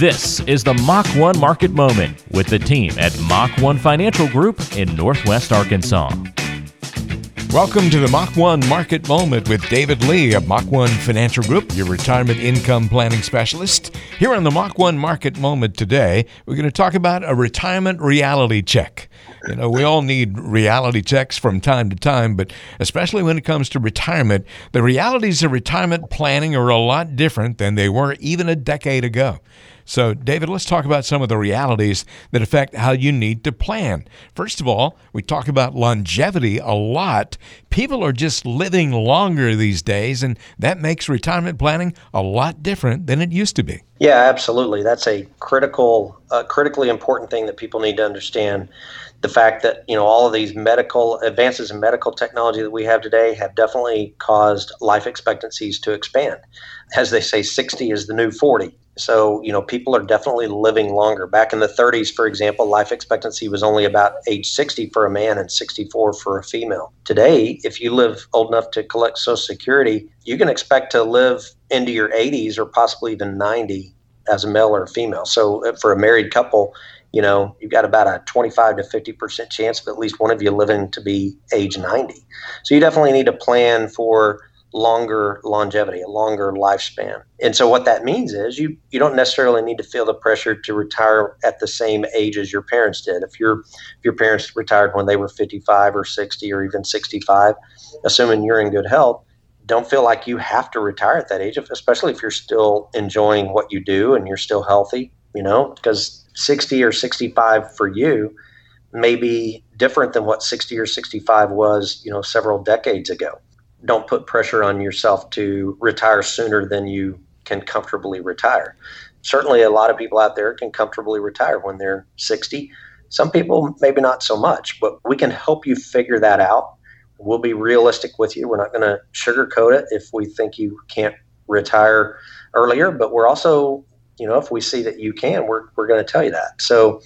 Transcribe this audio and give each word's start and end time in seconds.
This 0.00 0.40
is 0.46 0.64
the 0.64 0.72
Mach 0.72 1.06
1 1.08 1.38
Market 1.38 1.72
Moment 1.72 2.24
with 2.30 2.46
the 2.46 2.58
team 2.58 2.90
at 2.98 3.14
Mach 3.28 3.50
1 3.58 3.76
Financial 3.76 4.26
Group 4.28 4.58
in 4.74 4.96
Northwest 4.96 5.52
Arkansas. 5.52 6.08
Welcome 7.52 7.90
to 7.90 7.98
the 7.98 8.08
Mach 8.10 8.34
1 8.34 8.66
Market 8.66 9.06
Moment 9.08 9.46
with 9.50 9.68
David 9.68 10.02
Lee 10.04 10.32
of 10.32 10.48
Mach 10.48 10.64
1 10.64 10.88
Financial 10.88 11.42
Group, 11.42 11.76
your 11.76 11.84
retirement 11.84 12.38
income 12.40 12.88
planning 12.88 13.20
specialist. 13.20 13.94
Here 14.18 14.32
on 14.32 14.42
the 14.42 14.50
Mach 14.50 14.78
1 14.78 14.96
Market 14.96 15.38
Moment 15.38 15.76
today, 15.76 16.24
we're 16.46 16.56
going 16.56 16.64
to 16.64 16.72
talk 16.72 16.94
about 16.94 17.28
a 17.28 17.34
retirement 17.34 18.00
reality 18.00 18.62
check. 18.62 19.10
You 19.48 19.56
know, 19.56 19.68
we 19.68 19.82
all 19.82 20.00
need 20.00 20.38
reality 20.38 21.02
checks 21.02 21.36
from 21.36 21.60
time 21.60 21.90
to 21.90 21.96
time, 21.96 22.36
but 22.36 22.54
especially 22.78 23.22
when 23.22 23.36
it 23.36 23.44
comes 23.44 23.68
to 23.70 23.78
retirement, 23.78 24.46
the 24.72 24.82
realities 24.82 25.42
of 25.42 25.52
retirement 25.52 26.08
planning 26.08 26.56
are 26.56 26.70
a 26.70 26.78
lot 26.78 27.16
different 27.16 27.58
than 27.58 27.74
they 27.74 27.90
were 27.90 28.16
even 28.20 28.48
a 28.48 28.56
decade 28.56 29.04
ago. 29.04 29.40
So, 29.90 30.14
David, 30.14 30.48
let's 30.48 30.66
talk 30.66 30.84
about 30.84 31.04
some 31.04 31.20
of 31.20 31.28
the 31.28 31.36
realities 31.36 32.04
that 32.30 32.42
affect 32.42 32.76
how 32.76 32.92
you 32.92 33.10
need 33.10 33.42
to 33.42 33.50
plan. 33.50 34.06
First 34.36 34.60
of 34.60 34.68
all, 34.68 34.96
we 35.12 35.20
talk 35.20 35.48
about 35.48 35.74
longevity 35.74 36.58
a 36.58 36.70
lot. 36.70 37.36
People 37.70 38.04
are 38.04 38.12
just 38.12 38.46
living 38.46 38.92
longer 38.92 39.56
these 39.56 39.82
days, 39.82 40.22
and 40.22 40.38
that 40.60 40.80
makes 40.80 41.08
retirement 41.08 41.58
planning 41.58 41.92
a 42.14 42.22
lot 42.22 42.62
different 42.62 43.08
than 43.08 43.20
it 43.20 43.32
used 43.32 43.56
to 43.56 43.64
be. 43.64 43.82
Yeah, 43.98 44.14
absolutely. 44.14 44.84
That's 44.84 45.08
a 45.08 45.26
critical, 45.40 46.16
uh, 46.30 46.44
critically 46.44 46.88
important 46.88 47.28
thing 47.28 47.46
that 47.46 47.56
people 47.56 47.80
need 47.80 47.96
to 47.96 48.04
understand. 48.04 48.68
The 49.22 49.28
fact 49.28 49.64
that 49.64 49.82
you 49.88 49.96
know 49.96 50.06
all 50.06 50.24
of 50.24 50.32
these 50.32 50.54
medical 50.54 51.18
advances 51.18 51.72
in 51.72 51.80
medical 51.80 52.12
technology 52.12 52.62
that 52.62 52.70
we 52.70 52.84
have 52.84 53.00
today 53.00 53.34
have 53.34 53.56
definitely 53.56 54.14
caused 54.18 54.70
life 54.80 55.08
expectancies 55.08 55.80
to 55.80 55.92
expand. 55.92 56.38
As 56.94 57.10
they 57.10 57.20
say, 57.20 57.42
60 57.42 57.90
is 57.90 58.06
the 58.06 58.14
new 58.14 58.30
40 58.30 58.72
so, 58.98 59.40
you 59.42 59.52
know, 59.52 59.62
people 59.62 59.94
are 59.94 60.02
definitely 60.02 60.48
living 60.48 60.92
longer. 60.92 61.26
Back 61.26 61.52
in 61.52 61.60
the 61.60 61.68
30s, 61.68 62.12
for 62.12 62.26
example, 62.26 62.66
life 62.66 62.92
expectancy 62.92 63.48
was 63.48 63.62
only 63.62 63.84
about 63.84 64.14
age 64.28 64.50
60 64.50 64.90
for 64.90 65.06
a 65.06 65.10
man 65.10 65.38
and 65.38 65.50
64 65.50 66.12
for 66.14 66.38
a 66.38 66.44
female. 66.44 66.92
Today, 67.04 67.60
if 67.62 67.80
you 67.80 67.94
live 67.94 68.26
old 68.32 68.48
enough 68.48 68.70
to 68.72 68.82
collect 68.82 69.18
Social 69.18 69.36
Security, 69.36 70.10
you 70.24 70.36
can 70.36 70.48
expect 70.48 70.92
to 70.92 71.02
live 71.02 71.42
into 71.70 71.92
your 71.92 72.10
80s 72.10 72.58
or 72.58 72.66
possibly 72.66 73.12
even 73.12 73.38
90 73.38 73.94
as 74.30 74.44
a 74.44 74.48
male 74.48 74.68
or 74.68 74.82
a 74.82 74.88
female. 74.88 75.24
So, 75.24 75.64
uh, 75.66 75.76
for 75.80 75.92
a 75.92 75.98
married 75.98 76.32
couple, 76.32 76.74
you 77.12 77.22
know, 77.22 77.56
you've 77.60 77.70
got 77.70 77.84
about 77.84 78.06
a 78.06 78.22
25 78.26 78.76
to 78.76 78.82
50% 78.82 79.50
chance 79.50 79.80
of 79.80 79.88
at 79.88 79.98
least 79.98 80.20
one 80.20 80.30
of 80.30 80.42
you 80.42 80.50
living 80.50 80.90
to 80.92 81.00
be 81.00 81.36
age 81.52 81.78
90. 81.78 82.14
So, 82.64 82.74
you 82.74 82.80
definitely 82.80 83.12
need 83.12 83.26
to 83.26 83.32
plan 83.32 83.88
for 83.88 84.40
longer 84.72 85.40
longevity, 85.44 86.00
a 86.00 86.08
longer 86.08 86.52
lifespan. 86.52 87.22
And 87.40 87.56
so 87.56 87.68
what 87.68 87.84
that 87.84 88.04
means 88.04 88.32
is 88.32 88.58
you 88.58 88.76
you 88.90 88.98
don't 88.98 89.16
necessarily 89.16 89.62
need 89.62 89.78
to 89.78 89.84
feel 89.84 90.04
the 90.04 90.14
pressure 90.14 90.54
to 90.54 90.74
retire 90.74 91.36
at 91.44 91.58
the 91.58 91.66
same 91.66 92.04
age 92.14 92.36
as 92.36 92.52
your 92.52 92.62
parents 92.62 93.00
did. 93.02 93.22
If 93.22 93.40
your 93.40 93.60
if 93.60 94.04
your 94.04 94.14
parents 94.14 94.54
retired 94.54 94.94
when 94.94 95.06
they 95.06 95.16
were 95.16 95.28
55 95.28 95.96
or 95.96 96.04
60 96.04 96.52
or 96.52 96.64
even 96.64 96.84
65, 96.84 97.54
assuming 98.04 98.44
you're 98.44 98.60
in 98.60 98.70
good 98.70 98.86
health, 98.86 99.24
don't 99.66 99.88
feel 99.88 100.04
like 100.04 100.26
you 100.26 100.36
have 100.36 100.70
to 100.72 100.80
retire 100.80 101.16
at 101.16 101.28
that 101.28 101.40
age, 101.40 101.56
especially 101.56 102.12
if 102.12 102.22
you're 102.22 102.30
still 102.30 102.90
enjoying 102.94 103.52
what 103.52 103.72
you 103.72 103.82
do 103.82 104.14
and 104.14 104.26
you're 104.28 104.36
still 104.36 104.62
healthy, 104.62 105.12
you 105.34 105.42
know, 105.42 105.72
because 105.74 106.24
60 106.34 106.82
or 106.82 106.92
65 106.92 107.74
for 107.76 107.88
you 107.88 108.34
may 108.92 109.14
be 109.14 109.64
different 109.76 110.12
than 110.12 110.24
what 110.24 110.42
60 110.42 110.76
or 110.78 110.86
65 110.86 111.50
was, 111.50 112.02
you 112.04 112.10
know, 112.10 112.22
several 112.22 112.62
decades 112.62 113.10
ago 113.10 113.40
don't 113.84 114.06
put 114.06 114.26
pressure 114.26 114.62
on 114.62 114.80
yourself 114.80 115.30
to 115.30 115.76
retire 115.80 116.22
sooner 116.22 116.68
than 116.68 116.86
you 116.86 117.18
can 117.44 117.60
comfortably 117.60 118.20
retire. 118.20 118.76
Certainly, 119.22 119.62
a 119.62 119.70
lot 119.70 119.90
of 119.90 119.98
people 119.98 120.18
out 120.18 120.36
there 120.36 120.54
can 120.54 120.70
comfortably 120.70 121.20
retire 121.20 121.58
when 121.58 121.78
they're 121.78 122.06
60. 122.16 122.70
Some 123.08 123.30
people, 123.30 123.74
maybe 123.80 124.00
not 124.00 124.22
so 124.22 124.36
much, 124.36 124.80
but 124.80 124.98
we 125.04 125.16
can 125.16 125.30
help 125.30 125.66
you 125.66 125.74
figure 125.76 126.18
that 126.20 126.40
out. 126.40 126.74
We'll 127.18 127.38
be 127.38 127.52
realistic 127.52 128.18
with 128.18 128.36
you. 128.36 128.48
We're 128.48 128.56
not 128.56 128.72
going 128.72 128.82
to 128.82 129.00
sugarcoat 129.12 129.78
it 129.78 129.86
if 129.90 130.10
we 130.12 130.26
think 130.26 130.58
you 130.58 130.78
can't 130.88 131.14
retire 131.48 132.18
earlier, 132.54 132.90
but 132.90 133.12
we're 133.12 133.28
also, 133.28 133.84
you 134.18 134.26
know, 134.26 134.38
if 134.38 134.50
we 134.50 134.60
see 134.60 134.82
that 134.82 135.00
you 135.00 135.12
can, 135.12 135.46
we're, 135.46 135.64
we're 135.76 135.86
going 135.86 136.04
to 136.04 136.10
tell 136.10 136.22
you 136.22 136.30
that. 136.30 136.60
So, 136.60 137.02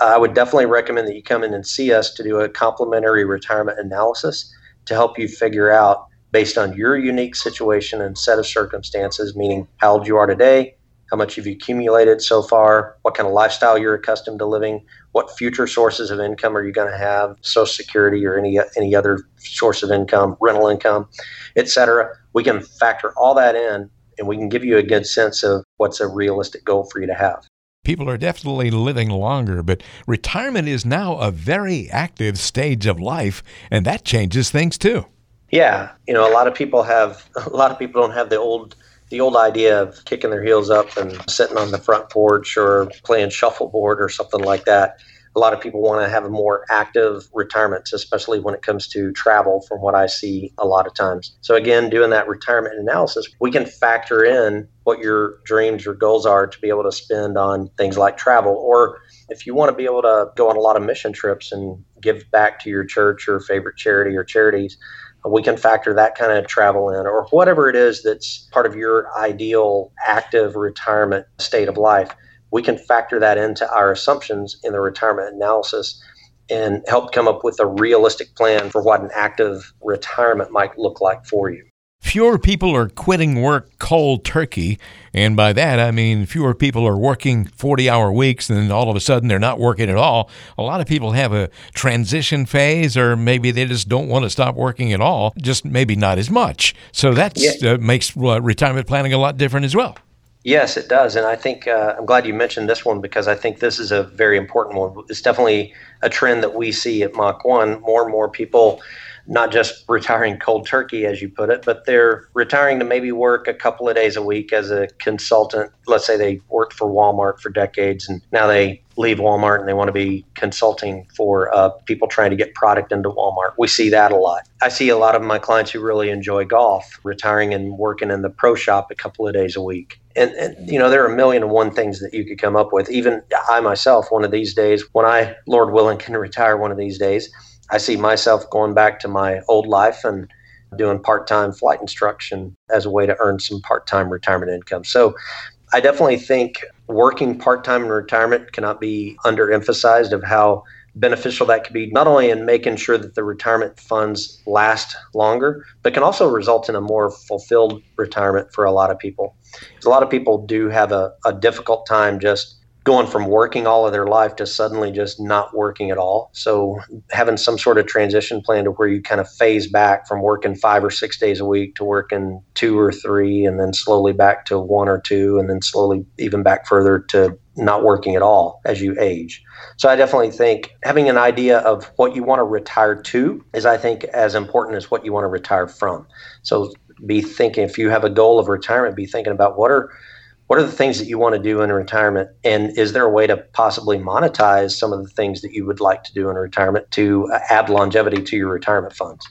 uh, 0.00 0.06
I 0.06 0.16
would 0.16 0.34
definitely 0.34 0.66
recommend 0.66 1.08
that 1.08 1.16
you 1.16 1.22
come 1.22 1.42
in 1.42 1.52
and 1.52 1.66
see 1.66 1.92
us 1.92 2.14
to 2.14 2.22
do 2.22 2.38
a 2.38 2.48
complimentary 2.48 3.24
retirement 3.24 3.80
analysis 3.80 4.54
to 4.86 4.94
help 4.94 5.18
you 5.18 5.28
figure 5.28 5.70
out 5.70 6.07
based 6.30 6.58
on 6.58 6.76
your 6.76 6.96
unique 6.96 7.34
situation 7.34 8.00
and 8.00 8.16
set 8.16 8.38
of 8.38 8.46
circumstances, 8.46 9.36
meaning 9.36 9.66
how 9.78 9.92
old 9.94 10.06
you 10.06 10.16
are 10.16 10.26
today, 10.26 10.74
how 11.10 11.16
much 11.16 11.36
you've 11.36 11.46
accumulated 11.46 12.20
so 12.20 12.42
far, 12.42 12.96
what 13.02 13.14
kind 13.14 13.26
of 13.26 13.32
lifestyle 13.32 13.78
you're 13.78 13.94
accustomed 13.94 14.38
to 14.38 14.46
living, 14.46 14.84
what 15.12 15.36
future 15.36 15.66
sources 15.66 16.10
of 16.10 16.20
income 16.20 16.56
are 16.56 16.64
you 16.64 16.72
going 16.72 16.90
to 16.90 16.98
have, 16.98 17.36
Social 17.40 17.66
Security 17.66 18.24
or 18.26 18.38
any 18.38 18.58
any 18.76 18.94
other 18.94 19.20
source 19.38 19.82
of 19.82 19.90
income, 19.90 20.36
rental 20.40 20.68
income, 20.68 21.08
etc. 21.56 22.10
We 22.34 22.44
can 22.44 22.60
factor 22.60 23.12
all 23.16 23.34
that 23.34 23.54
in, 23.54 23.90
and 24.18 24.28
we 24.28 24.36
can 24.36 24.48
give 24.48 24.64
you 24.64 24.76
a 24.76 24.82
good 24.82 25.06
sense 25.06 25.42
of 25.42 25.64
what's 25.78 26.00
a 26.00 26.06
realistic 26.06 26.64
goal 26.64 26.88
for 26.90 27.00
you 27.00 27.06
to 27.06 27.14
have. 27.14 27.46
People 27.84 28.10
are 28.10 28.18
definitely 28.18 28.70
living 28.70 29.08
longer, 29.08 29.62
but 29.62 29.82
retirement 30.06 30.68
is 30.68 30.84
now 30.84 31.16
a 31.16 31.30
very 31.30 31.88
active 31.88 32.38
stage 32.38 32.84
of 32.84 33.00
life, 33.00 33.42
and 33.70 33.86
that 33.86 34.04
changes 34.04 34.50
things 34.50 34.76
too. 34.76 35.06
Yeah, 35.50 35.92
you 36.06 36.14
know, 36.14 36.30
a 36.30 36.32
lot 36.32 36.46
of 36.46 36.54
people 36.54 36.82
have 36.82 37.28
a 37.46 37.50
lot 37.50 37.70
of 37.70 37.78
people 37.78 38.00
don't 38.00 38.12
have 38.12 38.30
the 38.30 38.38
old 38.38 38.76
the 39.10 39.20
old 39.20 39.36
idea 39.36 39.82
of 39.82 40.04
kicking 40.04 40.30
their 40.30 40.42
heels 40.44 40.68
up 40.68 40.96
and 40.98 41.18
sitting 41.30 41.56
on 41.56 41.70
the 41.70 41.78
front 41.78 42.10
porch 42.10 42.58
or 42.58 42.90
playing 43.04 43.30
shuffleboard 43.30 44.02
or 44.02 44.08
something 44.10 44.42
like 44.42 44.66
that. 44.66 44.98
A 45.34 45.38
lot 45.38 45.54
of 45.54 45.60
people 45.60 45.80
want 45.80 46.04
to 46.04 46.10
have 46.10 46.24
a 46.24 46.28
more 46.28 46.64
active 46.68 47.22
retirement, 47.32 47.88
especially 47.94 48.40
when 48.40 48.54
it 48.54 48.62
comes 48.62 48.88
to 48.88 49.12
travel, 49.12 49.62
from 49.68 49.80
what 49.80 49.94
I 49.94 50.06
see 50.06 50.52
a 50.58 50.66
lot 50.66 50.86
of 50.86 50.94
times. 50.94 51.36
So, 51.42 51.54
again, 51.54 51.88
doing 51.90 52.10
that 52.10 52.28
retirement 52.28 52.74
analysis, 52.78 53.28
we 53.40 53.50
can 53.50 53.64
factor 53.64 54.24
in 54.24 54.68
what 54.84 54.98
your 54.98 55.38
dreams 55.44 55.86
or 55.86 55.94
goals 55.94 56.26
are 56.26 56.46
to 56.46 56.60
be 56.60 56.68
able 56.68 56.82
to 56.82 56.92
spend 56.92 57.38
on 57.38 57.70
things 57.78 57.96
like 57.96 58.16
travel. 58.16 58.52
Or 58.54 59.00
if 59.28 59.46
you 59.46 59.54
want 59.54 59.70
to 59.70 59.76
be 59.76 59.84
able 59.84 60.02
to 60.02 60.30
go 60.34 60.50
on 60.50 60.56
a 60.56 60.60
lot 60.60 60.76
of 60.76 60.82
mission 60.82 61.12
trips 61.12 61.52
and 61.52 61.84
give 62.02 62.24
back 62.30 62.58
to 62.60 62.70
your 62.70 62.84
church 62.84 63.28
or 63.28 63.38
favorite 63.40 63.76
charity 63.76 64.16
or 64.16 64.24
charities, 64.24 64.76
we 65.24 65.42
can 65.42 65.56
factor 65.56 65.94
that 65.94 66.14
kind 66.16 66.32
of 66.32 66.46
travel 66.46 66.90
in 66.90 67.06
or 67.06 67.26
whatever 67.30 67.68
it 67.68 67.76
is 67.76 68.02
that's 68.02 68.48
part 68.52 68.66
of 68.66 68.76
your 68.76 69.08
ideal 69.18 69.92
active 70.06 70.54
retirement 70.54 71.26
state 71.38 71.68
of 71.68 71.76
life 71.76 72.14
we 72.50 72.62
can 72.62 72.78
factor 72.78 73.20
that 73.20 73.36
into 73.36 73.68
our 73.70 73.92
assumptions 73.92 74.58
in 74.62 74.72
the 74.72 74.80
retirement 74.80 75.34
analysis 75.34 76.02
and 76.50 76.82
help 76.88 77.12
come 77.12 77.28
up 77.28 77.44
with 77.44 77.60
a 77.60 77.66
realistic 77.66 78.34
plan 78.34 78.70
for 78.70 78.82
what 78.82 79.00
an 79.02 79.10
active 79.14 79.72
retirement 79.82 80.50
might 80.50 80.78
look 80.78 81.00
like 81.00 81.24
for 81.26 81.50
you 81.50 81.64
Fewer 82.00 82.38
people 82.38 82.74
are 82.74 82.88
quitting 82.88 83.42
work 83.42 83.70
cold 83.78 84.24
turkey. 84.24 84.78
And 85.12 85.36
by 85.36 85.52
that, 85.52 85.80
I 85.80 85.90
mean 85.90 86.26
fewer 86.26 86.54
people 86.54 86.86
are 86.86 86.96
working 86.96 87.44
40 87.44 87.90
hour 87.90 88.12
weeks 88.12 88.48
and 88.48 88.58
then 88.58 88.70
all 88.70 88.88
of 88.88 88.96
a 88.96 89.00
sudden 89.00 89.28
they're 89.28 89.38
not 89.38 89.58
working 89.58 89.90
at 89.90 89.96
all. 89.96 90.30
A 90.56 90.62
lot 90.62 90.80
of 90.80 90.86
people 90.86 91.12
have 91.12 91.32
a 91.32 91.50
transition 91.74 92.46
phase, 92.46 92.96
or 92.96 93.16
maybe 93.16 93.50
they 93.50 93.66
just 93.66 93.88
don't 93.88 94.08
want 94.08 94.24
to 94.24 94.30
stop 94.30 94.54
working 94.54 94.92
at 94.92 95.00
all, 95.00 95.34
just 95.38 95.64
maybe 95.64 95.96
not 95.96 96.18
as 96.18 96.30
much. 96.30 96.74
So 96.92 97.12
that 97.14 97.34
yeah. 97.36 97.72
uh, 97.72 97.78
makes 97.78 98.16
uh, 98.16 98.40
retirement 98.40 98.86
planning 98.86 99.12
a 99.12 99.18
lot 99.18 99.36
different 99.36 99.66
as 99.66 99.74
well. 99.74 99.98
Yes, 100.44 100.76
it 100.76 100.88
does. 100.88 101.16
And 101.16 101.26
I 101.26 101.36
think 101.36 101.66
uh, 101.66 101.96
I'm 101.98 102.06
glad 102.06 102.24
you 102.24 102.32
mentioned 102.32 102.70
this 102.70 102.84
one 102.84 103.00
because 103.00 103.28
I 103.28 103.34
think 103.34 103.58
this 103.58 103.78
is 103.78 103.92
a 103.92 104.04
very 104.04 104.38
important 104.38 104.76
one. 104.76 105.04
It's 105.08 105.20
definitely 105.20 105.74
a 106.00 106.08
trend 106.08 106.42
that 106.42 106.54
we 106.54 106.72
see 106.72 107.02
at 107.02 107.14
Mach 107.14 107.44
1. 107.44 107.80
More 107.80 108.02
and 108.02 108.10
more 108.10 108.30
people 108.30 108.80
not 109.28 109.52
just 109.52 109.84
retiring 109.88 110.38
cold 110.38 110.66
turkey, 110.66 111.04
as 111.04 111.20
you 111.20 111.28
put 111.28 111.50
it, 111.50 111.62
but 111.64 111.84
they're 111.84 112.28
retiring 112.32 112.78
to 112.78 112.84
maybe 112.84 113.12
work 113.12 113.46
a 113.46 113.54
couple 113.54 113.88
of 113.88 113.94
days 113.94 114.16
a 114.16 114.22
week 114.22 114.52
as 114.52 114.70
a 114.70 114.88
consultant. 114.98 115.70
Let's 115.86 116.06
say 116.06 116.16
they 116.16 116.40
worked 116.48 116.72
for 116.72 116.88
Walmart 116.88 117.38
for 117.38 117.50
decades 117.50 118.08
and 118.08 118.22
now 118.32 118.46
they 118.46 118.82
leave 118.96 119.18
Walmart 119.18 119.60
and 119.60 119.68
they 119.68 119.74
want 119.74 119.88
to 119.88 119.92
be 119.92 120.24
consulting 120.34 121.06
for 121.14 121.54
uh, 121.54 121.68
people 121.86 122.08
trying 122.08 122.30
to 122.30 122.36
get 122.36 122.54
product 122.54 122.90
into 122.90 123.10
Walmart. 123.10 123.52
We 123.58 123.68
see 123.68 123.90
that 123.90 124.12
a 124.12 124.16
lot. 124.16 124.48
I 124.62 124.70
see 124.70 124.88
a 124.88 124.98
lot 124.98 125.14
of 125.14 125.22
my 125.22 125.38
clients 125.38 125.70
who 125.70 125.80
really 125.80 126.10
enjoy 126.10 126.44
golf 126.46 126.98
retiring 127.04 127.52
and 127.52 127.78
working 127.78 128.10
in 128.10 128.22
the 128.22 128.30
pro 128.30 128.54
shop 128.54 128.90
a 128.90 128.94
couple 128.94 129.28
of 129.28 129.34
days 129.34 129.54
a 129.54 129.62
week. 129.62 130.00
And, 130.16 130.32
and, 130.32 130.68
you 130.68 130.80
know 130.80 130.90
there 130.90 131.04
are 131.04 131.12
a 131.12 131.14
million 131.14 131.44
and 131.44 131.52
one 131.52 131.70
things 131.70 132.00
that 132.00 132.12
you 132.12 132.24
could 132.24 132.40
come 132.40 132.56
up 132.56 132.72
with 132.72 132.90
even 132.90 133.22
i 133.48 133.60
myself 133.60 134.06
one 134.10 134.24
of 134.24 134.32
these 134.32 134.52
days 134.52 134.82
when 134.90 135.06
i 135.06 135.36
lord 135.46 135.72
willing 135.72 135.96
can 135.96 136.16
retire 136.16 136.56
one 136.56 136.72
of 136.72 136.76
these 136.76 136.98
days 136.98 137.30
I 137.70 137.78
see 137.78 137.96
myself 137.96 138.48
going 138.50 138.74
back 138.74 139.00
to 139.00 139.08
my 139.08 139.40
old 139.48 139.66
life 139.66 140.04
and 140.04 140.30
doing 140.76 141.00
part 141.00 141.26
time 141.26 141.52
flight 141.52 141.80
instruction 141.80 142.56
as 142.70 142.84
a 142.84 142.90
way 142.90 143.06
to 143.06 143.16
earn 143.20 143.38
some 143.38 143.60
part 143.62 143.86
time 143.86 144.10
retirement 144.10 144.52
income. 144.52 144.84
So 144.84 145.14
I 145.72 145.80
definitely 145.80 146.18
think 146.18 146.64
working 146.86 147.38
part 147.38 147.64
time 147.64 147.84
in 147.84 147.88
retirement 147.88 148.52
cannot 148.52 148.80
be 148.80 149.16
underemphasized 149.24 150.12
of 150.12 150.22
how 150.22 150.64
beneficial 150.94 151.46
that 151.46 151.64
could 151.64 151.72
be 151.72 151.90
not 151.90 152.06
only 152.06 152.30
in 152.30 152.44
making 152.44 152.76
sure 152.76 152.98
that 152.98 153.14
the 153.14 153.22
retirement 153.22 153.78
funds 153.78 154.42
last 154.46 154.96
longer, 155.14 155.64
but 155.82 155.94
can 155.94 156.02
also 156.02 156.28
result 156.28 156.68
in 156.68 156.74
a 156.74 156.80
more 156.80 157.10
fulfilled 157.10 157.82
retirement 157.96 158.52
for 158.52 158.64
a 158.64 158.72
lot 158.72 158.90
of 158.90 158.98
people. 158.98 159.36
A 159.84 159.88
lot 159.88 160.02
of 160.02 160.10
people 160.10 160.44
do 160.44 160.68
have 160.68 160.90
a, 160.90 161.12
a 161.24 161.32
difficult 161.32 161.86
time 161.86 162.18
just 162.18 162.57
going 162.84 163.06
from 163.06 163.26
working 163.26 163.66
all 163.66 163.84
of 163.84 163.92
their 163.92 164.06
life 164.06 164.36
to 164.36 164.46
suddenly 164.46 164.90
just 164.90 165.20
not 165.20 165.54
working 165.54 165.90
at 165.90 165.98
all. 165.98 166.30
So 166.32 166.78
having 167.10 167.36
some 167.36 167.58
sort 167.58 167.76
of 167.76 167.86
transition 167.86 168.40
plan 168.40 168.64
to 168.64 168.70
where 168.70 168.88
you 168.88 169.02
kind 169.02 169.20
of 169.20 169.30
phase 169.30 169.66
back 169.66 170.08
from 170.08 170.22
working 170.22 170.54
five 170.54 170.82
or 170.82 170.90
six 170.90 171.18
days 171.18 171.38
a 171.38 171.44
week 171.44 171.74
to 171.74 171.84
working 171.84 172.42
two 172.54 172.78
or 172.78 172.90
three 172.90 173.44
and 173.44 173.60
then 173.60 173.74
slowly 173.74 174.12
back 174.12 174.46
to 174.46 174.58
one 174.58 174.88
or 174.88 175.00
two 175.00 175.38
and 175.38 175.50
then 175.50 175.60
slowly 175.60 176.06
even 176.18 176.42
back 176.42 176.66
further 176.66 177.00
to 177.00 177.38
not 177.56 177.82
working 177.82 178.14
at 178.14 178.22
all 178.22 178.60
as 178.64 178.80
you 178.80 178.96
age. 178.98 179.42
So 179.76 179.88
I 179.88 179.96
definitely 179.96 180.30
think 180.30 180.74
having 180.82 181.08
an 181.08 181.18
idea 181.18 181.58
of 181.58 181.90
what 181.96 182.14
you 182.16 182.22
want 182.22 182.38
to 182.38 182.44
retire 182.44 183.00
to 183.02 183.44
is 183.52 183.66
I 183.66 183.76
think 183.76 184.04
as 184.04 184.34
important 184.34 184.76
as 184.76 184.90
what 184.90 185.04
you 185.04 185.12
want 185.12 185.24
to 185.24 185.28
retire 185.28 185.66
from. 185.66 186.06
So 186.42 186.72
be 187.04 187.20
thinking 187.20 187.64
if 187.64 187.76
you 187.76 187.90
have 187.90 188.04
a 188.04 188.10
goal 188.10 188.38
of 188.38 188.48
retirement, 188.48 188.96
be 188.96 189.06
thinking 189.06 189.32
about 189.32 189.58
what 189.58 189.70
are 189.70 189.90
what 190.48 190.58
are 190.58 190.64
the 190.64 190.72
things 190.72 190.98
that 190.98 191.06
you 191.06 191.18
want 191.18 191.34
to 191.34 191.40
do 191.40 191.60
in 191.60 191.70
retirement? 191.70 192.30
And 192.42 192.76
is 192.76 192.92
there 192.92 193.04
a 193.04 193.10
way 193.10 193.26
to 193.26 193.36
possibly 193.52 193.98
monetize 193.98 194.72
some 194.72 194.92
of 194.92 195.02
the 195.02 195.10
things 195.10 195.42
that 195.42 195.52
you 195.52 195.64
would 195.66 195.80
like 195.80 196.02
to 196.04 196.14
do 196.14 196.28
in 196.28 196.36
retirement 196.36 196.90
to 196.92 197.30
uh, 197.32 197.38
add 197.50 197.68
longevity 197.68 198.22
to 198.22 198.36
your 198.36 198.48
retirement 198.48 198.94
funds 198.94 199.26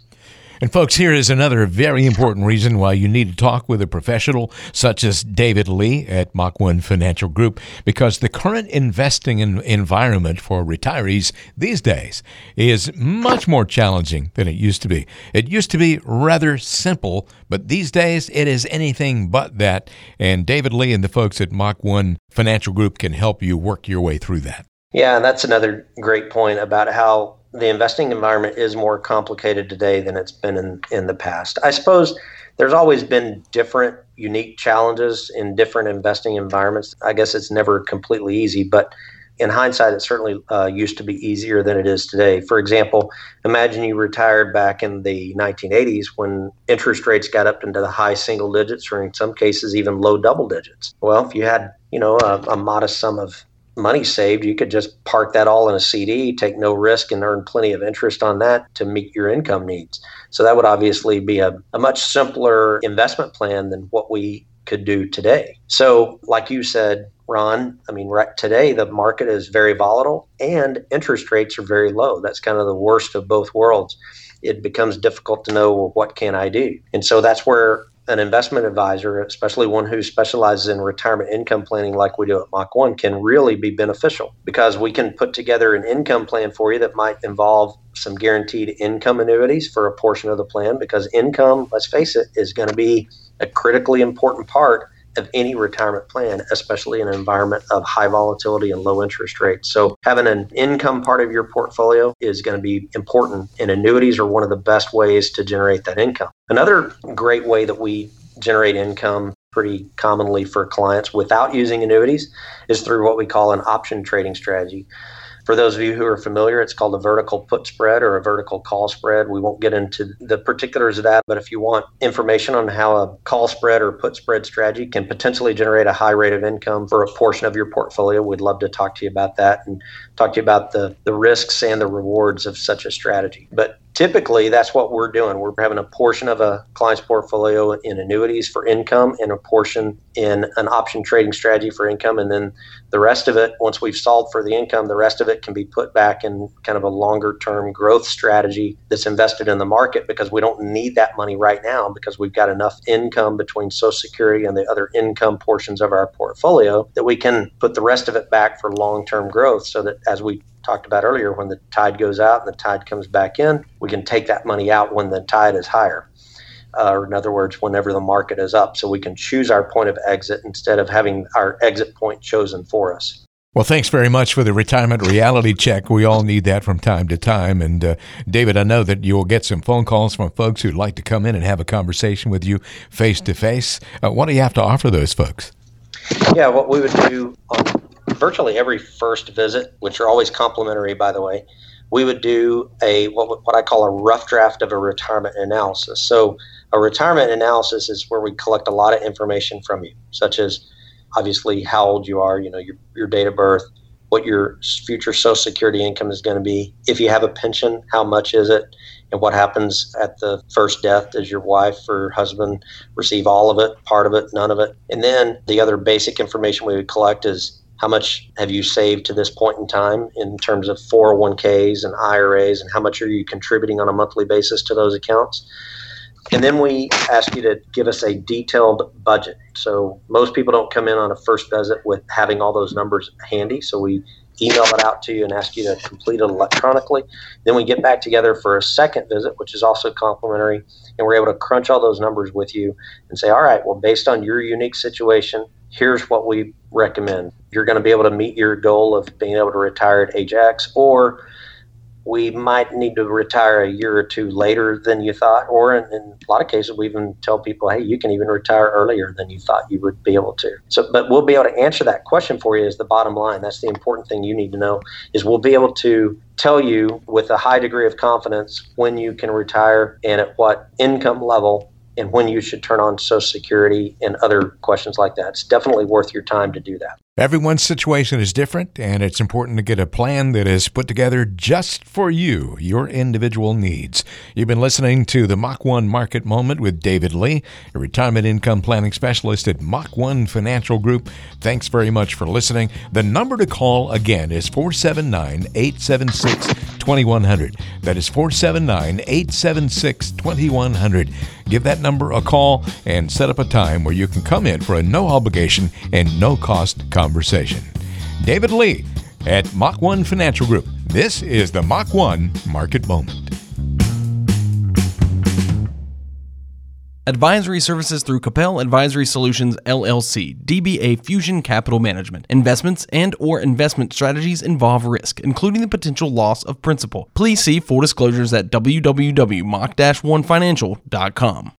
and 0.62 0.71
folks, 0.71 0.95
here 0.95 1.13
is 1.13 1.30
another 1.30 1.65
very 1.65 2.06
important 2.06 2.45
reason 2.45 2.80
why 2.80 2.94
you 2.94 3.07
need 3.07 3.30
to 3.30 3.36
talk 3.36 3.68
with 3.69 3.81
a 3.81 3.88
professional 3.88 4.51
such 4.74 5.04
as 5.04 5.24
David 5.24 5.68
Lee 5.68 6.06
at 6.07 6.33
Mach 6.33 6.59
1 6.59 6.81
Financial 6.81 7.30
Group, 7.30 7.59
because 7.86 8.19
the 8.19 8.30
current 8.30 8.68
investing 8.69 9.39
environment 9.39 10.39
for 10.39 10.63
retirees 10.63 11.31
these 11.56 11.81
days 11.81 12.24
is 12.56 12.92
much 12.95 13.48
more 13.48 13.65
challenging 13.65 14.31
than 14.36 14.48
it 14.48 14.56
used 14.56 14.81
to 14.81 14.88
be. 14.88 15.07
It 15.33 15.48
used 15.50 15.71
to 15.71 15.77
be 15.77 16.00
rather 16.04 16.57
simple, 16.57 17.27
but 17.50 17.68
these 17.68 17.92
days 17.92 18.30
it 18.30 18.48
is 18.48 18.68
anything 18.69 19.30
but 19.30 19.57
that. 19.57 19.89
And 20.19 20.45
David 20.45 20.74
Lee 20.74 20.94
and 20.94 21.04
the 21.04 21.09
folks 21.09 21.39
at 21.42 21.51
Mach 21.51 21.83
1 21.83 22.18
Financial 22.30 22.74
Group 22.74 22.98
can 22.98 23.13
help 23.13 23.42
you 23.42 23.57
work 23.57 23.88
your 23.88 24.01
way 24.01 24.18
through 24.18 24.42
that. 24.42 24.65
Yeah, 24.94 25.18
and 25.18 25.25
that's 25.25 25.44
another 25.44 25.88
great 26.01 26.30
point 26.30 26.59
about 26.59 26.92
how 26.92 27.37
the 27.54 27.68
investing 27.68 28.12
environment 28.12 28.58
is 28.58 28.76
more 28.76 29.00
complicated 29.00 29.70
today 29.70 30.02
than 30.02 30.18
it's 30.18 30.32
been 30.32 30.58
in, 30.58 30.82
in 30.92 31.08
the 31.08 31.14
past. 31.14 31.58
I 31.64 31.72
suppose 31.72 32.18
there's 32.58 32.74
always 32.74 33.04
been 33.04 33.44
different 33.52 33.98
unique 34.16 34.58
challenges 34.58 35.32
in 35.36 35.56
different 35.56 35.90
investing 35.90 36.36
environments. 36.36 36.96
I 37.04 37.14
guess 37.14 37.36
it's 37.36 37.52
never 37.52 37.80
completely 37.80 38.36
easy, 38.36 38.64
but 38.64 38.94
in 39.40 39.50
hindsight, 39.50 39.94
it 39.94 40.02
certainly 40.02 40.40
uh, 40.50 40.66
used 40.66 40.98
to 40.98 41.04
be 41.04 41.14
easier 41.16 41.62
than 41.62 41.78
it 41.78 41.86
is 41.86 42.08
today. 42.08 42.42
For 42.42 42.58
example, 42.58 43.12
imagine 43.46 43.84
you 43.84 43.96
retired 43.96 44.52
back 44.52 44.82
in 44.82 45.04
the 45.04 45.36
1980s 45.36 46.08
when 46.16 46.52
interest 46.68 47.06
rates 47.06 47.28
got 47.28 47.46
up 47.46 47.64
into 47.64 47.80
the 47.80 47.92
high 47.92 48.16
single 48.16 48.52
digits, 48.52 48.92
or 48.92 49.04
in 49.04 49.14
some 49.14 49.34
cases 49.34 49.76
even 49.76 50.00
low 50.00 50.18
double 50.18 50.48
digits. 50.48 50.96
Well, 51.02 51.28
if 51.28 51.36
you 51.36 51.44
had 51.44 51.72
you 51.92 52.00
know 52.00 52.18
a, 52.18 52.42
a 52.50 52.58
modest 52.58 53.00
sum 53.00 53.20
of 53.20 53.46
money 53.78 54.04
saved, 54.04 54.44
you 54.44 54.56
could 54.56 54.72
just 54.72 55.04
park 55.06 55.34
that 55.34 55.48
all 55.48 55.70
in 55.70 55.76
a 55.76 55.80
CD, 55.80 56.36
take 56.36 56.58
no 56.58 56.74
risk, 56.74 57.12
and 57.12 57.24
earn 57.24 57.44
plenty 57.44 57.72
of 57.72 57.84
interest 57.84 58.24
on 58.24 58.40
that 58.40 58.74
to 58.76 58.86
meet 58.86 59.16
your 59.16 59.30
income 59.30 59.66
needs. 59.66 60.02
So 60.32 60.44
that 60.44 60.56
would 60.56 60.66
obviously 60.66 61.20
be 61.20 61.40
a, 61.40 61.58
a 61.74 61.80
much 61.80 62.02
simpler 62.02 62.80
investment 62.80 63.34
plan 63.34 63.70
than 63.70 63.88
what 63.92 64.12
we 64.12 64.46
could 64.66 64.84
do 64.84 65.08
today. 65.08 65.58
So, 65.68 66.20
like 66.24 66.50
you 66.50 66.64
said, 66.64 67.10
Ron, 67.28 67.78
I 67.90 67.92
mean, 67.92 68.08
right 68.08 68.36
today 68.38 68.74
the 68.74 68.86
market 68.86 69.28
is 69.28 69.50
very 69.50 69.74
volatile 69.74 70.28
and 70.40 70.86
interest 70.92 71.32
rates 71.32 71.58
are 71.58 71.64
very 71.64 71.92
low. 71.92 72.22
That's 72.22 72.40
kind 72.40 72.58
of 72.58 72.66
the 72.66 72.76
worst 72.76 73.16
of 73.16 73.28
both 73.28 73.54
worlds. 73.54 73.98
It 74.42 74.62
becomes 74.62 74.98
difficult 74.98 75.44
to 75.46 75.54
know 75.54 75.74
well, 75.74 75.92
what 75.94 76.16
can 76.16 76.36
I 76.36 76.50
do, 76.50 76.80
and 76.94 77.04
so 77.04 77.22
that's 77.22 77.46
where 77.46 77.86
an 78.07 78.19
investment 78.19 78.65
advisor, 78.65 79.21
especially 79.21 79.68
one 79.68 79.86
who 79.86 80.01
specializes 80.01 80.68
in 80.68 80.80
retirement 80.80 81.30
income 81.30 81.63
planning 81.63 81.94
like 81.94 82.18
we 82.18 82.25
do 82.25 82.42
at 82.42 82.48
Mach 82.54 82.74
1, 82.74 82.95
can 82.95 83.21
really 83.21 83.56
be 83.56 83.69
beneficial 83.69 84.33
because 84.45 84.77
we 84.77 84.92
can 84.92 85.12
put 85.12 85.33
together 85.33 85.75
an 85.75 85.86
income 85.86 86.25
plan 86.25 86.51
for 86.51 86.71
you 86.71 86.80
that 86.80 86.95
might 86.95 87.18
involve 87.24 87.75
some 87.95 88.15
guaranteed 88.15 88.75
income 88.80 89.19
annuities 89.19 89.68
for 89.68 89.88
a 89.88 89.92
portion 89.92 90.30
of 90.30 90.38
the 90.38 90.45
plan 90.45 90.80
because 90.80 91.09
income, 91.13 91.68
let's 91.71 91.88
face 91.88 92.15
it, 92.15 92.27
is 92.36 92.54
going 92.54 92.69
to 92.69 92.75
be 92.75 93.09
a 93.39 93.48
critically 93.48 94.01
important 94.01 94.48
part 94.48 94.89
of 95.18 95.30
any 95.34 95.56
retirement 95.56 96.10
plan, 96.10 96.42
especially 96.52 97.02
in 97.02 97.08
an 97.08 97.14
environment 97.14 97.64
of 97.72 97.84
high 97.84 98.08
volatility 98.08 98.72
and 98.72 98.81
low 98.81 99.02
interest 99.02 99.40
rates. 99.40 99.72
So, 99.72 99.96
having 100.04 100.28
an 100.28 100.50
income 100.56 101.02
part 101.02 101.22
of 101.22 101.31
your 101.31 101.46
portfolio 101.46 102.14
is 102.19 102.42
going 102.42 102.58
to 102.58 102.62
be 102.62 102.90
important, 102.96 103.50
and 103.60 103.72
annuities 103.72 104.19
are 104.19 104.25
one 104.25 104.44
of 104.44 104.50
the 104.50 104.56
best 104.56 104.94
ways 104.94 105.31
to 105.31 105.44
generate 105.44 105.84
that 105.86 105.98
income. 105.98 106.30
Another 106.50 106.94
great 107.16 107.46
way 107.46 107.66
that 107.66 107.80
we 107.80 108.10
generate 108.40 108.75
income 108.75 109.34
pretty 109.52 109.90
commonly 109.96 110.44
for 110.44 110.68
clients 110.68 111.14
without 111.14 111.56
using 111.56 111.81
annuities 111.81 112.31
is 112.68 112.81
through 112.81 113.04
what 113.04 113.18
we 113.18 113.25
call 113.25 113.52
an 113.52 113.62
option 113.66 114.04
trading 114.04 114.36
strategy. 114.36 114.86
For 115.48 115.56
those 115.56 115.78
of 115.78 115.82
you 115.82 115.94
who 115.94 116.06
are 116.06 116.18
familiar, 116.18 116.60
it's 116.60 116.74
called 116.74 116.94
a 116.94 116.98
vertical 116.98 117.40
put 117.40 117.66
spread 117.66 118.04
or 118.04 118.18
a 118.18 118.22
vertical 118.22 118.60
call 118.60 118.90
spread. 118.90 119.30
We 119.30 119.40
won't 119.40 119.62
get 119.62 119.74
into 119.74 120.12
the 120.20 120.38
particulars 120.38 120.98
of 120.98 121.06
that, 121.06 121.24
but 121.26 121.38
if 121.38 121.54
you 121.54 121.62
want 121.62 121.86
information 122.02 122.54
on 122.54 122.68
how 122.68 122.98
a 122.98 123.16
call 123.24 123.48
spread 123.48 123.82
or 123.82 123.94
put 123.94 124.18
spread 124.18 124.46
strategy 124.46 124.86
can 124.86 125.08
potentially 125.08 125.54
generate 125.54 125.88
a 125.88 125.94
high 125.94 126.12
rate 126.12 126.34
of 126.34 126.44
income 126.44 126.90
for 126.90 127.02
a 127.02 127.08
portion 127.14 127.48
of 127.48 127.56
your 127.56 127.68
portfolio, 127.68 128.22
we'd 128.22 128.42
love 128.42 128.60
to 128.60 128.68
talk 128.68 128.96
to 128.96 129.06
you 129.06 129.10
about 129.10 129.38
that 129.38 129.62
and 129.66 129.82
talk 130.18 130.34
to 130.34 130.42
you 130.42 130.44
about 130.44 130.74
the, 130.74 130.98
the 131.06 131.14
risks 131.14 131.64
and 131.64 131.80
the 131.80 131.88
rewards 131.88 132.46
of 132.46 132.58
such 132.58 132.86
a 132.86 132.92
strategy. 132.92 133.48
But 133.54 133.80
typically 133.98 134.48
that's 134.48 134.76
what 134.76 134.92
we're 134.92 135.12
doing. 135.12 135.40
We're 135.40 135.54
having 135.58 135.80
a 135.80 135.84
portion 135.84 136.28
of 136.28 136.40
a 136.40 136.64
client's 136.76 137.02
portfolio 137.02 137.72
in 137.72 138.00
annuities 138.00 138.48
for 138.48 138.64
income 138.64 139.16
and 139.18 139.32
a 139.32 139.38
portion 139.38 140.00
in 140.14 140.46
an 140.56 140.68
option 140.68 141.02
trading 141.02 141.34
strategy 141.34 141.72
for 141.72 141.90
income. 141.90 142.20
And 142.20 142.30
then 142.30 142.54
the 142.92 143.00
rest 143.00 143.28
of 143.28 143.38
it, 143.38 143.54
once 143.60 143.82
we've 143.82 143.98
solved 143.98 144.32
for 144.32 144.44
the 144.44 144.54
income, 144.54 144.88
the 144.88 144.96
rest 144.96 145.20
of 145.20 145.28
it 145.30 145.42
can 145.42 145.56
be 145.56 145.66
put 145.66 145.96
back 145.96 146.24
in 146.24 146.48
kind 146.62 146.78
of 146.78 146.84
a 146.84 146.90
longer 146.90 147.40
term 147.42 147.72
growth 147.72 148.06
strategy 148.06 148.78
that's 148.90 149.08
invested 149.08 149.48
in 149.48 149.58
the 149.58 149.66
market 149.66 150.08
because 150.08 150.32
we 150.32 150.42
don't 150.42 150.62
need 150.62 150.94
that 150.94 151.18
money 151.18 151.36
right 151.36 151.62
now 151.64 151.90
because 151.90 152.20
we've 152.20 152.34
got 152.34 152.50
enough 152.50 152.80
income 152.86 153.36
between 153.36 153.72
Social 153.72 153.92
Security 153.92 154.46
and 154.46 154.56
the 154.56 154.70
other 154.70 154.92
income 154.94 155.40
portions 155.40 155.82
of 155.82 155.92
our 155.92 156.06
portfolio 156.06 156.88
that 156.94 157.04
we 157.04 157.16
can 157.16 157.50
put 157.58 157.74
the 157.74 157.82
rest 157.82 158.08
of 158.08 158.16
it 158.16 158.30
back 158.30 158.62
for 158.62 158.72
long 158.74 159.08
term 159.08 159.28
growth 159.28 159.66
so 159.66 159.82
that 159.82 159.98
as 160.06 160.22
we 160.22 160.44
talked 160.68 160.86
about 160.86 161.06
earlier, 161.06 161.31
when 161.31 161.48
the 161.48 161.60
tide 161.72 161.98
goes 161.98 162.19
out 162.19 162.46
and 162.46 162.54
the 162.54 162.58
tide 162.58 162.86
comes 162.86 163.08
back 163.08 163.40
in, 163.40 163.64
we 163.80 163.90
can 163.90 164.04
take 164.04 164.28
that 164.28 164.46
money 164.46 164.69
out 164.69 164.94
when 164.94 165.10
the 165.10 165.22
tide 165.22 165.56
is 165.56 165.66
higher. 165.66 166.10
Uh, 166.78 166.92
or 166.92 167.06
in 167.06 167.14
other 167.14 167.31
words, 167.31 167.62
whenever 167.62 167.94
the 167.94 168.02
market 168.02 168.38
is 168.38 168.54
up, 168.54 168.75
so 168.75 168.90
we 168.90 169.00
can 169.00 169.16
choose 169.16 169.50
our 169.50 169.72
point 169.72 169.88
of 169.88 169.98
exit 170.06 170.42
instead 170.44 170.78
of 170.78 170.90
having 170.90 171.25
our 171.38 171.58
exit 171.62 171.96
point 171.96 172.22
chosen 172.22 172.66
for 172.66 172.94
us. 172.94 173.24
Well, 173.54 173.64
thanks 173.64 173.90
very 173.90 174.10
much 174.10 174.33
for 174.33 174.44
the 174.44 174.54
retirement 174.54 175.02
reality 175.07 175.54
check. 175.54 175.90
We 175.90 176.04
all 176.04 176.21
need 176.21 176.44
that 176.44 176.66
from 176.66 176.80
time 176.80 177.07
to 177.07 177.18
time. 177.18 177.62
And 177.62 177.83
uh, 177.83 177.95
David, 178.30 178.57
I 178.57 178.64
know 178.64 178.83
that 178.83 179.06
you'll 179.06 179.24
get 179.24 179.45
some 179.45 179.62
phone 179.62 179.86
calls 179.86 180.16
from 180.16 180.30
folks 180.31 180.62
who'd 180.62 180.76
like 180.76 180.95
to 180.95 181.02
come 181.02 181.26
in 181.26 181.33
and 181.33 181.44
have 181.44 181.62
a 181.62 181.66
conversation 181.66 182.30
with 182.30 182.44
you 182.44 182.59
face 182.90 183.21
to 183.21 183.33
face. 183.33 183.80
What 184.04 184.28
do 184.28 184.33
you 184.33 184.42
have 184.42 184.54
to 184.56 184.62
offer 184.62 184.92
those 184.92 185.14
folks? 185.14 185.54
Yeah, 186.36 186.50
what 186.50 186.69
we 186.69 186.81
would 186.81 186.94
do 187.09 187.36
on 187.50 187.87
virtually 188.16 188.57
every 188.57 188.78
first 188.78 189.30
visit, 189.30 189.76
which 189.80 189.99
are 189.99 190.07
always 190.07 190.30
complimentary, 190.30 190.94
by 190.94 191.11
the 191.11 191.21
way, 191.21 191.45
we 191.92 192.04
would 192.04 192.21
do 192.21 192.69
a 192.81 193.07
what, 193.09 193.45
what 193.45 193.56
I 193.56 193.61
call 193.61 193.83
a 193.83 193.90
rough 193.90 194.28
draft 194.28 194.61
of 194.61 194.71
a 194.71 194.78
retirement 194.78 195.35
analysis. 195.37 196.02
So 196.02 196.37
a 196.73 196.80
retirement 196.80 197.31
analysis 197.31 197.90
is 197.90 198.06
where 198.09 198.21
we 198.21 198.33
collect 198.33 198.68
a 198.68 198.71
lot 198.71 198.94
of 198.94 199.02
information 199.02 199.61
from 199.61 199.83
you, 199.83 199.94
such 200.11 200.40
as 200.40 200.69
obviously 201.16 201.64
how 201.64 201.85
old 201.85 202.07
you 202.07 202.21
are, 202.21 202.40
you 202.40 202.49
know, 202.49 202.57
your, 202.57 202.76
your 202.95 203.07
date 203.07 203.28
of 203.28 203.35
birth, 203.35 203.64
what 204.09 204.26
your 204.26 204.59
future 204.85 205.14
social 205.14 205.35
security 205.35 205.83
income 205.83 206.11
is 206.11 206.21
going 206.21 206.35
to 206.37 206.44
be. 206.44 206.73
If 206.87 206.99
you 206.99 207.09
have 207.09 207.23
a 207.23 207.30
pension, 207.30 207.83
how 207.92 208.04
much 208.04 208.33
is 208.33 208.49
it? 208.49 208.64
And 209.11 209.21
what 209.21 209.33
happens 209.33 209.95
at 210.02 210.19
the 210.19 210.44
first 210.54 210.81
death? 210.81 211.11
Does 211.11 211.31
your 211.31 211.40
wife 211.40 211.78
or 211.87 212.09
husband 212.09 212.64
receive 212.95 213.28
all 213.28 213.49
of 213.49 213.59
it, 213.59 213.81
part 213.85 214.06
of 214.06 214.14
it, 214.14 214.26
none 214.33 214.52
of 214.52 214.59
it? 214.59 214.76
And 214.90 215.04
then 215.04 215.37
the 215.47 215.61
other 215.61 215.78
basic 215.78 216.19
information 216.19 216.68
we 216.68 216.76
would 216.76 216.90
collect 216.90 217.26
is 217.26 217.61
how 217.80 217.88
much 217.88 218.30
have 218.38 218.50
you 218.50 218.64
saved 218.64 219.06
to 219.06 219.14
this 219.14 219.30
point 219.30 219.57
in 219.57 219.68
time 219.68 220.10
in 220.16 220.38
terms 220.38 220.68
of 220.68 220.78
401ks 220.78 221.84
and 221.84 221.94
IRAs, 221.96 222.62
and 222.62 222.72
how 222.72 222.80
much 222.80 223.02
are 223.02 223.07
you 223.07 223.24
contributing 223.24 223.80
on 223.80 223.88
a 223.88 223.94
monthly 223.94 224.26
basis 224.26 224.64
to 224.64 224.74
those 224.74 224.96
accounts? 224.96 225.48
And 226.31 226.44
then 226.44 226.60
we 226.60 226.90
ask 227.10 227.34
you 227.36 227.42
to 227.44 227.62
give 227.72 227.88
us 227.88 228.04
a 228.04 228.14
detailed 228.14 228.92
budget. 229.04 229.38
So 229.56 230.02
most 230.10 230.34
people 230.34 230.52
don't 230.52 230.72
come 230.74 230.88
in 230.88 230.98
on 230.98 231.12
a 231.12 231.16
first 231.16 231.50
visit 231.50 231.80
with 231.86 232.04
having 232.10 232.42
all 232.42 232.52
those 232.52 232.74
numbers 232.74 233.12
handy. 233.30 233.62
So 233.62 233.80
we 233.80 234.04
email 234.42 234.64
it 234.66 234.84
out 234.84 235.02
to 235.04 235.14
you 235.14 235.24
and 235.24 235.31
ask 235.31 235.56
you 235.56 235.64
to 235.64 235.76
complete 235.88 236.19
it 236.19 236.24
electronically. 236.24 237.04
Then 237.46 237.56
we 237.56 237.64
get 237.64 237.81
back 237.81 238.02
together 238.02 238.36
for 238.36 238.57
a 238.57 238.62
second 238.62 239.07
visit, 239.10 239.34
which 239.38 239.56
is 239.56 239.64
also 239.64 239.92
complimentary, 239.92 240.64
and 240.98 241.07
we're 241.07 241.16
able 241.16 241.28
to 241.28 241.34
crunch 241.34 241.69
all 241.69 241.80
those 241.80 242.00
numbers 242.00 242.31
with 242.34 242.54
you 242.54 242.76
and 243.10 243.18
say, 243.18 243.30
all 243.30 243.42
right, 243.42 243.66
well, 243.66 243.80
based 243.80 244.07
on 244.07 244.22
your 244.22 244.42
unique 244.42 244.76
situation, 244.76 245.46
here's 245.69 246.10
what 246.10 246.28
we 246.28 246.54
recommend. 246.72 247.31
You're 247.51 247.66
going 247.66 247.77
to 247.77 247.83
be 247.83 247.92
able 247.92 248.04
to 248.04 248.11
meet 248.11 248.35
your 248.35 248.56
goal 248.56 248.95
of 248.95 249.18
being 249.18 249.37
able 249.37 249.51
to 249.51 249.57
retire 249.57 250.04
at 250.04 250.16
age 250.16 250.33
X, 250.33 250.71
or 250.75 251.27
we 252.07 252.31
might 252.31 252.73
need 252.73 252.95
to 252.95 253.04
retire 253.04 253.63
a 253.63 253.69
year 253.69 253.97
or 253.97 254.04
two 254.04 254.30
later 254.30 254.81
than 254.83 255.01
you 255.01 255.11
thought, 255.11 255.45
or 255.49 255.75
in, 255.75 255.83
in, 255.92 256.01
a 256.01 256.31
lot 256.31 256.42
of 256.42 256.47
cases, 256.47 256.75
we 256.77 256.87
even 256.87 257.16
tell 257.21 257.37
people, 257.37 257.69
hey, 257.69 257.81
you 257.81 257.99
can 257.99 258.11
even 258.11 258.27
retire 258.27 258.71
earlier 258.73 259.13
than 259.18 259.30
you 259.30 259.39
thought 259.39 259.63
you 259.69 259.80
would 259.81 260.01
be 260.04 260.13
able 260.13 260.33
to. 260.33 260.56
So, 260.69 260.89
but 260.92 261.09
we'll 261.09 261.25
be 261.25 261.33
able 261.33 261.45
to 261.45 261.57
answer 261.57 261.83
that 261.83 262.06
question 262.06 262.39
for 262.39 262.57
you. 262.57 262.66
Is 262.66 262.77
the 262.77 262.85
bottom 262.85 263.13
line? 263.13 263.42
That's 263.42 263.59
the 263.59 263.68
important 263.68 264.07
thing 264.07 264.23
you 264.23 264.33
need 264.33 264.54
to 264.54 264.57
know. 264.57 264.81
Is 265.13 265.25
we'll 265.25 265.37
be 265.37 265.54
able 265.54 265.73
to 265.73 266.19
tell 266.37 266.61
you 266.61 267.01
with 267.07 267.30
a 267.30 267.37
high 267.37 267.59
degree 267.59 267.85
of 267.85 267.97
confidence 267.97 268.69
when 268.75 268.97
you 268.97 269.13
can 269.13 269.30
retire 269.30 269.99
and 270.06 270.21
at 270.21 270.37
what 270.37 270.69
income 270.80 271.21
level 271.21 271.71
and 271.97 272.11
when 272.11 272.27
you 272.27 272.42
should 272.42 272.63
turn 272.63 272.80
on 272.80 272.97
Social 272.97 273.21
Security 273.21 273.95
and 274.01 274.16
other 274.18 274.57
questions 274.61 274.97
like 274.97 275.16
that. 275.16 275.30
It's 275.30 275.44
definitely 275.44 275.85
worth 275.85 276.13
your 276.13 276.23
time 276.23 276.51
to 276.54 276.59
do 276.59 276.77
that. 276.80 276.99
Everyone's 277.18 277.63
situation 277.63 278.19
is 278.19 278.31
different, 278.31 278.80
and 278.80 279.01
it's 279.01 279.19
important 279.19 279.57
to 279.57 279.63
get 279.63 279.80
a 279.80 279.87
plan 279.87 280.33
that 280.33 280.47
is 280.47 280.69
put 280.69 280.87
together 280.87 281.25
just 281.25 281.83
for 281.83 282.11
you, 282.11 282.56
your 282.59 282.87
individual 282.87 283.56
needs. 283.56 284.04
You've 284.35 284.47
been 284.47 284.61
listening 284.61 285.04
to 285.06 285.25
the 285.25 285.35
Mach 285.35 285.66
1 285.66 285.87
Market 285.87 286.25
Moment 286.25 286.59
with 286.59 286.80
David 286.80 287.16
Lee, 287.16 287.42
a 287.73 287.80
retirement 287.80 288.27
income 288.27 288.61
planning 288.61 288.92
specialist 288.92 289.47
at 289.47 289.61
Mach 289.61 289.97
1 289.97 290.27
Financial 290.27 290.77
Group. 290.77 291.09
Thanks 291.42 291.69
very 291.69 291.89
much 291.89 292.13
for 292.13 292.27
listening. 292.27 292.69
The 292.92 293.01
number 293.01 293.35
to 293.37 293.47
call 293.47 293.92
again 293.92 294.31
is 294.31 294.47
479 294.47 295.47
876 295.56 296.67
2100. 296.88 297.58
That 297.82 297.98
is 297.98 298.08
479 298.08 299.02
876 299.02 300.12
2100. 300.12 301.10
Give 301.50 301.62
that 301.64 301.82
number 301.82 302.14
a 302.14 302.22
call 302.22 302.64
and 302.86 303.12
set 303.12 303.30
up 303.30 303.40
a 303.40 303.44
time 303.44 303.84
where 303.84 303.94
you 303.94 304.08
can 304.08 304.22
come 304.22 304.48
in 304.48 304.62
for 304.62 304.76
a 304.76 304.82
no 304.82 305.10
obligation 305.10 305.70
and 305.92 306.18
no 306.18 306.38
cost 306.38 306.90
conversation. 306.90 307.62
David 308.24 308.52
Lee 308.52 308.86
at 309.26 309.54
Mach 309.54 309.82
1 309.82 310.06
Financial 310.06 310.48
Group. 310.48 310.66
This 310.86 311.22
is 311.22 311.52
the 311.52 311.62
Mach 311.62 311.94
1 311.94 312.32
Market 312.48 312.88
Moment. 312.88 313.27
Advisory 317.07 317.59
services 317.61 318.04
through 318.04 318.19
Capel 318.19 318.59
Advisory 318.59 319.06
Solutions 319.06 319.56
LLC, 319.66 320.35
DBA 320.44 321.06
Fusion 321.06 321.42
Capital 321.42 321.80
Management. 321.80 322.26
Investments 322.30 322.85
and 322.92 323.16
or 323.18 323.40
investment 323.40 323.94
strategies 323.94 324.42
involve 324.42 324.83
risk, 324.83 325.21
including 325.21 325.61
the 325.61 325.69
potential 325.69 326.09
loss 326.09 326.44
of 326.44 326.61
principal. 326.61 327.09
Please 327.14 327.40
see 327.40 327.61
full 327.61 327.80
disclosures 327.80 328.33
at 328.33 328.52
www.mach-1financial.com. 328.52 331.52